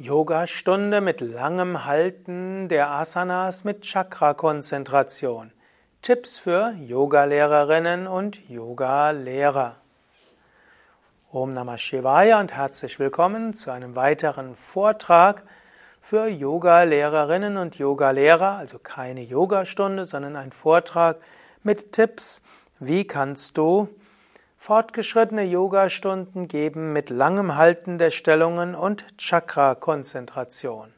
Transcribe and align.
Yogastunde 0.00 1.02
mit 1.02 1.20
langem 1.20 1.84
Halten 1.84 2.70
der 2.70 2.90
Asanas 2.90 3.64
mit 3.64 3.82
Chakra-Konzentration. 3.82 5.52
Tipps 6.00 6.38
für 6.38 6.72
Yogalehrerinnen 6.72 8.06
und 8.06 8.48
Yogalehrer. 8.48 9.76
Om 11.30 11.52
Namah 11.52 11.76
Shivaya 11.76 12.40
und 12.40 12.54
herzlich 12.54 12.98
willkommen 12.98 13.52
zu 13.52 13.70
einem 13.70 13.94
weiteren 13.94 14.56
Vortrag 14.56 15.42
für 16.00 16.28
Yogalehrerinnen 16.28 17.58
und 17.58 17.76
Yogalehrer, 17.76 18.52
also 18.52 18.78
keine 18.78 19.20
Yogastunde, 19.20 20.06
sondern 20.06 20.34
ein 20.36 20.52
Vortrag 20.52 21.18
mit 21.62 21.92
Tipps, 21.92 22.40
wie 22.78 23.06
kannst 23.06 23.58
du 23.58 23.90
Fortgeschrittene 24.62 25.44
Yogastunden 25.44 26.46
geben 26.46 26.92
mit 26.92 27.08
langem 27.08 27.56
Halten 27.56 27.96
der 27.96 28.10
Stellungen 28.10 28.74
und 28.74 29.06
Chakra-Konzentration. 29.16 30.92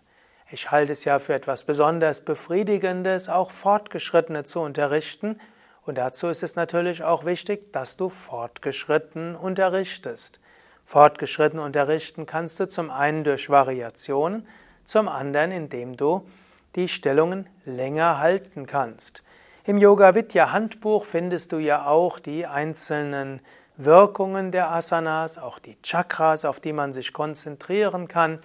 Ich 0.51 0.73
halte 0.73 0.91
es 0.91 1.05
ja 1.05 1.21
für 1.21 1.35
etwas 1.35 1.63
besonders 1.63 2.23
Befriedigendes, 2.23 3.29
auch 3.29 3.53
Fortgeschrittene 3.53 4.43
zu 4.43 4.59
unterrichten. 4.59 5.39
Und 5.83 5.97
dazu 5.97 6.27
ist 6.27 6.43
es 6.43 6.57
natürlich 6.57 7.05
auch 7.05 7.25
wichtig, 7.25 7.73
dass 7.73 7.97
du 7.97 8.09
fortgeschritten 8.09 9.37
unterrichtest. 9.37 10.41
Fortgeschritten 10.85 11.61
unterrichten 11.61 12.27
kannst 12.27 12.59
du 12.59 12.67
zum 12.69 12.91
einen 12.91 13.23
durch 13.23 13.49
Variationen, 13.49 14.45
zum 14.87 15.07
anderen 15.07 15.53
indem 15.53 15.97
du 15.97 16.29
die 16.75 16.89
Stellungen 16.89 17.49
länger 17.65 18.19
halten 18.19 18.67
kannst. 18.67 19.23
Im 19.65 19.79
Yoga 19.79 20.17
Vidya 20.17 20.51
Handbuch 20.51 21.05
findest 21.05 21.53
du 21.53 21.59
ja 21.59 21.87
auch 21.87 22.19
die 22.19 22.49
einzelnen 22.49 23.41
Wirkungen 23.77 24.51
der 24.51 24.73
Asanas, 24.73 25.39
auch 25.39 25.61
die 25.61 25.81
Chakras, 25.83 26.45
auf 26.45 26.59
die 26.59 26.73
man 26.73 26.93
sich 26.93 27.13
konzentrieren 27.13 28.09
kann. 28.09 28.41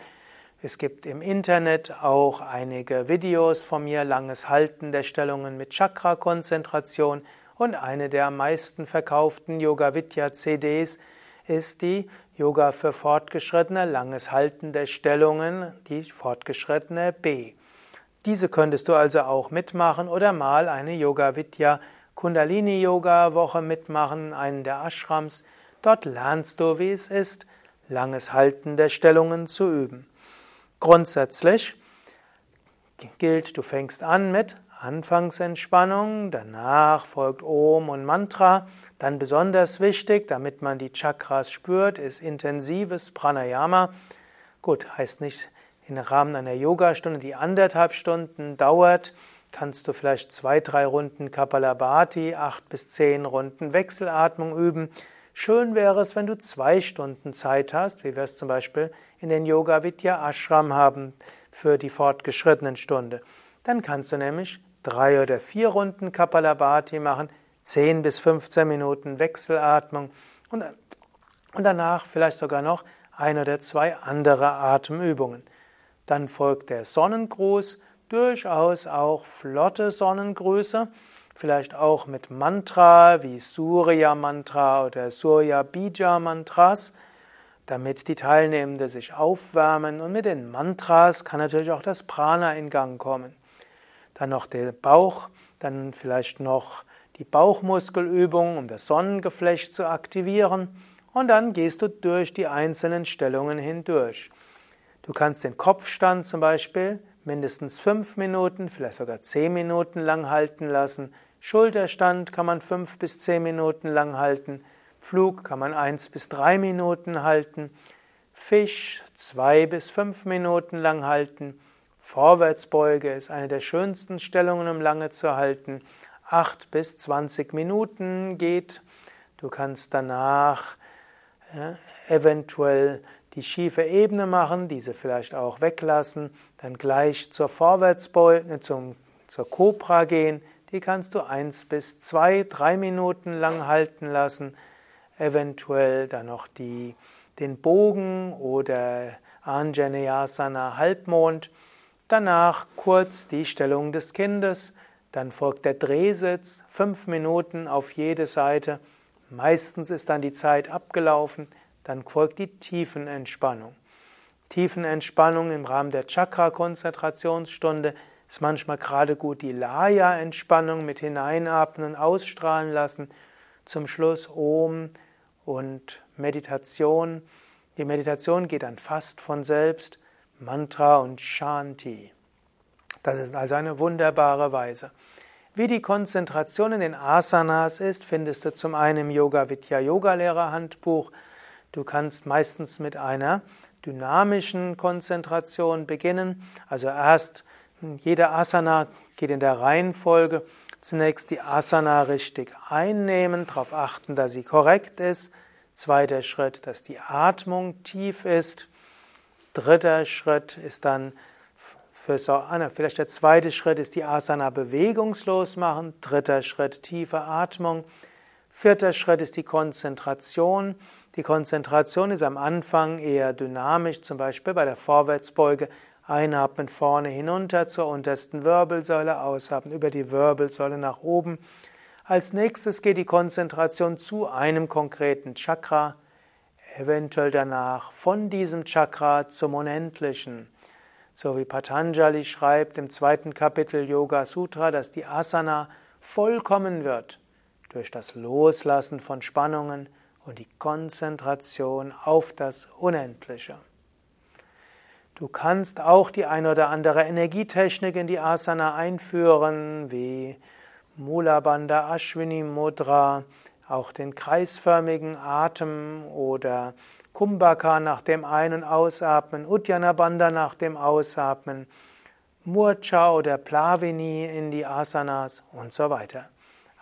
Es 0.61 0.77
gibt 0.77 1.07
im 1.07 1.23
Internet 1.23 2.03
auch 2.03 2.39
einige 2.39 3.07
Videos 3.07 3.63
von 3.63 3.85
mir, 3.85 4.03
langes 4.03 4.47
Halten 4.47 4.91
der 4.91 5.01
Stellungen 5.01 5.57
mit 5.57 5.71
Chakra-Konzentration 5.71 7.23
und 7.55 7.73
eine 7.73 8.09
der 8.09 8.27
am 8.27 8.37
meisten 8.37 8.85
verkauften 8.85 9.59
Yoga 9.59 9.95
Vidya 9.95 10.33
CDs 10.33 10.99
ist 11.47 11.81
die 11.81 12.07
Yoga 12.35 12.71
für 12.71 12.93
Fortgeschrittene, 12.93 13.85
langes 13.85 14.31
Halten 14.31 14.71
der 14.71 14.85
Stellungen, 14.85 15.73
die 15.87 16.03
Fortgeschrittene 16.03 17.11
B. 17.11 17.55
Diese 18.27 18.49
könntest 18.49 18.89
du 18.89 18.93
also 18.93 19.21
auch 19.21 19.51
mitmachen 19.51 20.09
oder 20.09 20.33
mal 20.33 20.67
eine 20.67 20.93
Yoga 20.93 21.37
Vidya 21.37 21.79
Kundalini 22.13 22.81
Yoga 22.81 23.33
Woche 23.33 23.61
mitmachen, 23.61 24.33
einen 24.33 24.65
der 24.65 24.83
Ashrams. 24.85 25.45
Dort 25.81 26.03
lernst 26.03 26.59
du, 26.59 26.77
wie 26.77 26.91
es 26.91 27.07
ist, 27.07 27.45
langes 27.87 28.33
Halten 28.33 28.75
der 28.75 28.89
Stellungen 28.89 29.47
zu 29.47 29.71
üben. 29.71 30.05
Grundsätzlich 30.81 31.77
gilt, 33.17 33.55
du 33.55 33.61
fängst 33.61 34.03
an 34.03 34.33
mit 34.33 34.57
Anfangsentspannung, 34.77 36.29
danach 36.29 37.05
folgt 37.05 37.43
Om 37.43 37.87
und 37.87 38.03
Mantra, 38.03 38.67
dann 38.99 39.19
besonders 39.19 39.79
wichtig, 39.79 40.27
damit 40.27 40.61
man 40.61 40.79
die 40.79 40.91
Chakras 40.91 41.49
spürt, 41.49 41.97
ist 41.97 42.21
intensives 42.21 43.11
Pranayama. 43.11 43.93
Gut, 44.61 44.97
heißt 44.97 45.21
nicht 45.21 45.49
im 45.89 45.97
Rahmen 45.97 46.35
einer 46.35 46.53
Yogastunde, 46.53 47.19
die 47.19 47.35
anderthalb 47.35 47.93
Stunden 47.93 48.57
dauert, 48.57 49.13
kannst 49.51 49.87
du 49.87 49.93
vielleicht 49.93 50.31
zwei, 50.31 50.59
drei 50.59 50.85
Runden 50.85 51.31
Kapalabhati, 51.31 52.35
acht 52.35 52.67
bis 52.69 52.89
zehn 52.89 53.25
Runden 53.25 53.73
Wechselatmung 53.73 54.57
üben. 54.57 54.89
Schön 55.33 55.75
wäre 55.75 56.01
es, 56.01 56.15
wenn 56.15 56.27
du 56.27 56.37
zwei 56.37 56.81
Stunden 56.81 57.31
Zeit 57.31 57.73
hast, 57.73 58.03
wie 58.03 58.15
wir 58.15 58.23
es 58.23 58.35
zum 58.35 58.47
Beispiel 58.47 58.91
in 59.19 59.29
den 59.29 59.45
Yoga 59.45 59.83
Vidya 59.83 60.27
Ashram 60.27 60.73
haben 60.73 61.13
für 61.51 61.77
die 61.77 61.89
fortgeschrittenen 61.89 62.75
Stunde. 62.75 63.21
Dann 63.63 63.81
kannst 63.81 64.11
du 64.11 64.17
nämlich 64.17 64.59
drei 64.83 65.21
oder 65.21 65.39
vier 65.39 65.69
Runden 65.69 66.11
Kapalabhati 66.11 66.99
machen, 66.99 67.29
zehn 67.63 68.01
bis 68.01 68.19
15 68.19 68.67
Minuten 68.67 69.19
Wechselatmung 69.19 70.11
und, 70.49 70.63
und 71.53 71.63
danach 71.63 72.05
vielleicht 72.05 72.37
sogar 72.37 72.61
noch 72.61 72.83
ein 73.15 73.37
oder 73.37 73.59
zwei 73.59 73.95
andere 73.95 74.51
Atemübungen. 74.51 75.43
Dann 76.07 76.29
folgt 76.29 76.69
der 76.69 76.85
Sonnengruß, 76.85 77.79
durchaus 78.07 78.87
auch 78.87 79.25
flotte 79.25 79.91
Sonnengrüße, 79.91 80.87
vielleicht 81.35 81.75
auch 81.75 82.07
mit 82.07 82.31
Mantra 82.31 83.21
wie 83.23 83.39
Surya 83.39 84.15
Mantra 84.15 84.85
oder 84.85 85.11
Surya 85.11 85.63
Bija 85.63 86.19
Mantras, 86.19 86.93
damit 87.65 88.07
die 88.07 88.15
Teilnehmenden 88.15 88.87
sich 88.87 89.13
aufwärmen 89.13 89.99
und 89.99 90.13
mit 90.13 90.23
den 90.23 90.49
Mantras 90.49 91.25
kann 91.25 91.41
natürlich 91.41 91.71
auch 91.71 91.81
das 91.81 92.03
Prana 92.03 92.53
in 92.53 92.69
Gang 92.69 92.97
kommen. 92.97 93.35
Dann 94.13 94.29
noch 94.29 94.45
der 94.45 94.71
Bauch, 94.71 95.29
dann 95.59 95.93
vielleicht 95.93 96.39
noch 96.39 96.85
die 97.17 97.25
Bauchmuskelübung, 97.25 98.57
um 98.57 98.69
das 98.69 98.87
Sonnengeflecht 98.87 99.73
zu 99.73 99.85
aktivieren 99.85 100.69
und 101.11 101.27
dann 101.27 101.51
gehst 101.51 101.81
du 101.81 101.89
durch 101.89 102.33
die 102.33 102.47
einzelnen 102.47 103.03
Stellungen 103.03 103.57
hindurch. 103.57 104.31
Du 105.07 105.13
kannst 105.13 105.45
den 105.45 105.55
Kopfstand 105.55 106.25
zum 106.25 106.41
Beispiel 106.41 106.99
mindestens 107.23 107.79
fünf 107.79 108.17
Minuten, 108.17 108.67
vielleicht 108.67 108.97
sogar 108.97 109.21
zehn 109.21 109.53
Minuten 109.53 110.01
lang 110.01 110.29
halten 110.29 110.67
lassen. 110.67 111.13
Schulterstand 111.39 112.33
kann 112.33 112.45
man 112.45 112.59
fünf 112.59 112.99
bis 112.99 113.19
zehn 113.19 113.41
Minuten 113.41 113.87
lang 113.87 114.17
halten. 114.17 114.65
Flug 114.99 115.45
kann 115.45 115.59
man 115.59 115.73
eins 115.73 116.09
bis 116.09 116.27
drei 116.27 116.57
Minuten 116.57 117.23
halten. 117.23 117.71
Fisch 118.33 119.01
zwei 119.13 119.65
bis 119.65 119.89
fünf 119.89 120.25
Minuten 120.25 120.75
lang 120.75 121.05
halten. 121.05 121.57
Vorwärtsbeuge 121.99 123.13
ist 123.13 123.31
eine 123.31 123.47
der 123.47 123.61
schönsten 123.61 124.19
Stellungen, 124.19 124.67
um 124.67 124.81
lange 124.81 125.09
zu 125.09 125.37
halten. 125.37 125.81
Acht 126.25 126.69
bis 126.69 126.97
zwanzig 126.97 127.53
Minuten 127.53 128.37
geht. 128.37 128.81
Du 129.37 129.47
kannst 129.47 129.93
danach 129.93 130.75
ja, 131.53 131.77
eventuell 132.09 133.03
die 133.37 133.43
schiefe 133.43 133.83
Ebene 133.83 134.25
machen, 134.25 134.67
diese 134.67 134.95
vielleicht 134.95 135.35
auch 135.35 135.61
weglassen, 135.61 136.31
dann 136.57 136.75
gleich 136.75 137.31
zur 137.31 137.47
Vorwärtsbeuge, 137.47 138.59
zum, 138.61 138.95
zur 139.27 139.47
Cobra 139.47 140.05
gehen, 140.05 140.41
die 140.71 140.79
kannst 140.79 141.13
du 141.13 141.21
eins 141.21 141.65
bis 141.65 141.99
zwei, 141.99 142.47
drei 142.49 142.77
Minuten 142.77 143.33
lang 143.33 143.67
halten 143.67 144.07
lassen, 144.07 144.57
eventuell 145.19 146.07
dann 146.07 146.25
noch 146.25 146.47
die, 146.47 146.95
den 147.37 147.57
Bogen 147.57 148.33
oder 148.33 149.11
Anjaneyasana 149.43 150.77
Halbmond, 150.77 151.51
danach 152.07 152.65
kurz 152.75 153.27
die 153.27 153.45
Stellung 153.45 153.91
des 153.91 154.13
Kindes, 154.13 154.73
dann 155.11 155.31
folgt 155.31 155.63
der 155.63 155.75
Drehsitz, 155.75 156.63
fünf 156.69 157.05
Minuten 157.05 157.67
auf 157.67 157.91
jede 157.91 158.25
Seite, 158.25 158.79
meistens 159.29 159.91
ist 159.91 160.09
dann 160.09 160.23
die 160.23 160.33
Zeit 160.33 160.71
abgelaufen, 160.71 161.47
dann 161.87 162.03
folgt 162.03 162.39
die 162.39 162.47
Tiefenentspannung. 162.59 163.73
Tiefenentspannung 164.49 165.51
im 165.51 165.65
Rahmen 165.65 165.91
der 165.91 166.05
Chakra-Konzentrationsstunde 166.05 167.93
ist 168.27 168.41
manchmal 168.41 168.77
gerade 168.77 169.15
gut 169.15 169.41
die 169.41 169.53
Laya-Entspannung 169.53 170.85
mit 170.85 170.99
hineinatmen, 170.99 171.95
ausstrahlen 171.95 172.73
lassen. 172.73 173.09
Zum 173.63 173.87
Schluss 173.87 174.29
Om 174.29 174.89
und 175.45 176.01
Meditation. 176.17 177.21
Die 177.77 177.85
Meditation 177.85 178.49
geht 178.49 178.63
dann 178.63 178.77
fast 178.77 179.21
von 179.21 179.45
selbst. 179.45 179.97
Mantra 180.39 180.97
und 180.97 181.21
Shanti. 181.21 182.11
Das 183.01 183.17
ist 183.17 183.33
also 183.33 183.55
eine 183.55 183.79
wunderbare 183.79 184.51
Weise. 184.51 184.91
Wie 185.55 185.67
die 185.67 185.81
Konzentration 185.81 186.73
in 186.73 186.81
den 186.81 186.93
Asanas 186.93 187.79
ist, 187.79 188.03
findest 188.03 188.45
du 188.45 188.53
zum 188.53 188.75
einen 188.75 188.99
im 188.99 189.09
Yoga 189.09 189.49
Vidya 189.49 189.79
Yoga 189.79 190.13
Lehrer 190.13 190.51
Handbuch 190.51 191.11
Du 191.71 191.83
kannst 191.83 192.25
meistens 192.25 192.79
mit 192.79 192.95
einer 192.95 193.41
dynamischen 193.85 194.77
Konzentration 194.77 195.85
beginnen. 195.85 196.41
Also 196.67 196.87
erst 196.87 197.43
jede 197.99 198.29
Asana 198.29 198.87
geht 199.15 199.31
in 199.31 199.39
der 199.39 199.59
Reihenfolge. 199.59 200.43
Zunächst 200.81 201.31
die 201.31 201.41
Asana 201.41 202.03
richtig 202.03 202.53
einnehmen, 202.69 203.45
darauf 203.45 203.73
achten, 203.73 204.15
dass 204.15 204.31
sie 204.31 204.43
korrekt 204.43 204.99
ist. 204.99 205.31
Zweiter 205.73 206.21
Schritt, 206.21 206.65
dass 206.65 206.83
die 206.83 206.99
Atmung 206.99 207.83
tief 207.83 208.25
ist. 208.25 208.67
Dritter 209.53 210.05
Schritt 210.05 210.57
ist 210.57 210.85
dann 210.85 211.13
für 211.93 212.17
so, 212.17 212.41
vielleicht 212.73 212.99
der 212.99 213.07
zweite 213.07 213.51
Schritt 213.51 213.79
ist 213.79 213.95
die 213.95 214.03
Asana 214.03 214.49
bewegungslos 214.49 215.57
machen. 215.57 215.93
Dritter 215.99 216.41
Schritt 216.41 216.81
tiefe 216.83 217.21
Atmung. 217.21 217.83
Vierter 218.59 218.91
Schritt 218.91 219.21
ist 219.21 219.37
die 219.37 219.43
Konzentration. 219.43 220.73
Die 221.15 221.21
Konzentration 221.21 222.09
ist 222.09 222.23
am 222.23 222.37
Anfang 222.37 222.97
eher 222.97 223.31
dynamisch, 223.31 224.01
zum 224.01 224.17
Beispiel 224.17 224.55
bei 224.55 224.65
der 224.65 224.75
Vorwärtsbeuge. 224.75 225.69
Einatmen 226.07 226.67
vorne 226.67 227.09
hinunter 227.09 227.67
zur 227.67 227.85
untersten 227.85 228.43
Wirbelsäule, 228.43 229.21
ausatmen 229.21 229.75
über 229.75 229.91
die 229.91 230.09
Wirbelsäule 230.09 230.79
nach 230.79 231.03
oben. 231.03 231.37
Als 232.03 232.33
nächstes 232.33 232.81
geht 232.81 232.97
die 232.97 233.05
Konzentration 233.05 233.99
zu 233.99 234.27
einem 234.27 234.67
konkreten 234.67 235.35
Chakra. 235.35 235.95
eventuell 236.77 237.29
danach 237.29 237.91
von 237.91 238.31
diesem 238.31 238.65
Chakra 238.65 239.29
zum 239.29 239.53
Unendlichen. 239.53 240.49
So 241.13 241.37
wie 241.37 241.45
Patanjali 241.45 242.23
schreibt 242.23 242.79
im 242.79 242.89
zweiten 242.89 243.35
Kapitel 243.35 243.87
Yoga 243.87 244.25
Sutra, 244.25 244.71
dass 244.71 244.89
die 244.89 245.05
Asana 245.05 245.69
vollkommen 245.99 246.83
wird 246.83 247.19
durch 247.69 247.91
das 247.91 248.15
Loslassen 248.15 248.99
von 248.99 249.21
Spannungen 249.21 249.89
und 250.25 250.39
die 250.39 250.47
Konzentration 250.59 251.93
auf 252.03 252.33
das 252.33 252.67
Unendliche. 252.77 253.57
Du 255.15 255.27
kannst 255.27 255.81
auch 255.81 256.11
die 256.11 256.25
ein 256.25 256.45
oder 256.45 256.69
andere 256.69 257.03
Energietechnik 257.03 257.95
in 257.95 258.05
die 258.05 258.19
Asana 258.19 258.75
einführen, 258.75 259.89
wie 259.89 260.37
Mula 260.95 261.39
Bandha 261.39 261.95
Ashwini 261.95 262.43
Mudra, 262.43 263.23
auch 263.67 263.91
den 263.91 264.15
kreisförmigen 264.15 265.17
Atem 265.17 266.05
oder 266.05 266.73
Kumbhaka 267.13 267.79
nach 267.79 268.01
dem 268.01 268.25
Ein- 268.25 268.53
und 268.53 268.63
Ausatmen, 268.63 269.45
Uddiyana 269.45 269.93
Bandha 269.93 270.29
nach 270.29 270.53
dem 270.53 270.77
Ausatmen, 270.77 271.65
Murcha 272.43 273.11
oder 273.11 273.37
Plavini 273.39 274.25
in 274.25 274.51
die 274.51 274.65
Asanas 274.65 275.43
und 275.51 275.73
so 275.73 275.89
weiter. 275.89 276.29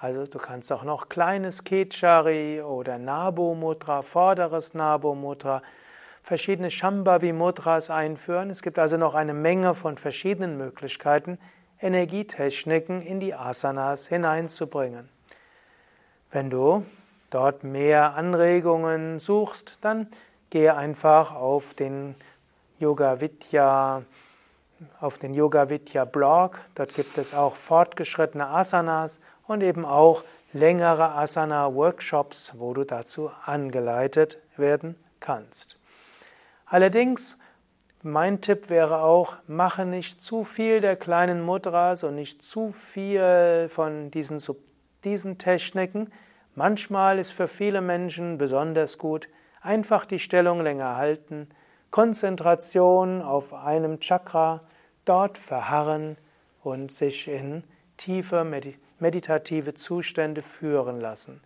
Also 0.05 0.27
du 0.27 0.37
kannst 0.37 0.71
auch 0.71 0.83
noch 0.83 1.09
kleines 1.09 1.63
Kechari 1.63 2.61
oder 2.61 2.99
Nabo 2.99 3.55
Mudra, 3.55 4.03
vorderes 4.03 4.75
Nabo 4.75 5.15
Mudra, 5.15 5.63
verschiedene 6.21 6.69
Shambhavi 6.69 7.33
Mudras 7.33 7.89
einführen. 7.89 8.51
Es 8.51 8.61
gibt 8.61 8.77
also 8.77 8.97
noch 8.97 9.15
eine 9.15 9.33
Menge 9.33 9.73
von 9.73 9.97
verschiedenen 9.97 10.59
Möglichkeiten, 10.59 11.39
Energietechniken 11.81 13.01
in 13.01 13.19
die 13.19 13.33
Asanas 13.33 14.07
hineinzubringen. 14.07 15.09
Wenn 16.29 16.51
du 16.51 16.85
dort 17.31 17.63
mehr 17.63 18.13
Anregungen 18.13 19.17
suchst, 19.17 19.79
dann 19.81 20.05
gehe 20.51 20.75
einfach 20.75 21.33
auf 21.33 21.73
den 21.73 22.13
Yoga 22.77 23.21
Vidya 23.21 24.03
auf 24.99 25.17
den 25.17 25.33
Yoga 25.33 25.69
Vidya 25.69 26.05
Blog. 26.05 26.59
Dort 26.75 26.93
gibt 26.93 27.17
es 27.17 27.33
auch 27.33 27.55
fortgeschrittene 27.55 28.47
Asanas 28.47 29.19
und 29.47 29.61
eben 29.61 29.85
auch 29.85 30.23
längere 30.53 31.11
Asana 31.11 31.73
Workshops, 31.73 32.53
wo 32.55 32.73
du 32.73 32.83
dazu 32.83 33.31
angeleitet 33.43 34.39
werden 34.57 34.95
kannst. 35.19 35.77
Allerdings 36.65 37.37
mein 38.01 38.41
Tipp 38.41 38.69
wäre 38.69 39.01
auch, 39.01 39.37
mache 39.47 39.85
nicht 39.85 40.21
zu 40.21 40.43
viel 40.43 40.81
der 40.81 40.95
kleinen 40.95 41.41
Mudras 41.41 42.03
und 42.03 42.15
nicht 42.15 42.43
zu 42.43 42.71
viel 42.71 43.67
von 43.69 44.11
diesen, 44.11 44.41
diesen 45.03 45.37
Techniken, 45.37 46.11
Manchmal 46.57 47.19
ist 47.19 47.31
für 47.31 47.49
viele 47.49 47.81
Menschen 47.81 48.37
besonders 48.37 48.97
gut, 48.97 49.27
einfach 49.61 50.05
die 50.05 50.19
Stellung 50.19 50.61
länger 50.61 50.95
halten, 50.95 51.49
Konzentration 51.91 53.21
auf 53.21 53.53
einem 53.53 53.99
Chakra, 53.99 54.61
dort 55.03 55.37
verharren 55.37 56.17
und 56.63 56.93
sich 56.93 57.27
in 57.27 57.65
tiefe 57.97 58.45
meditative 58.99 59.73
Zustände 59.73 60.41
führen 60.41 60.99
lassen. 60.99 61.41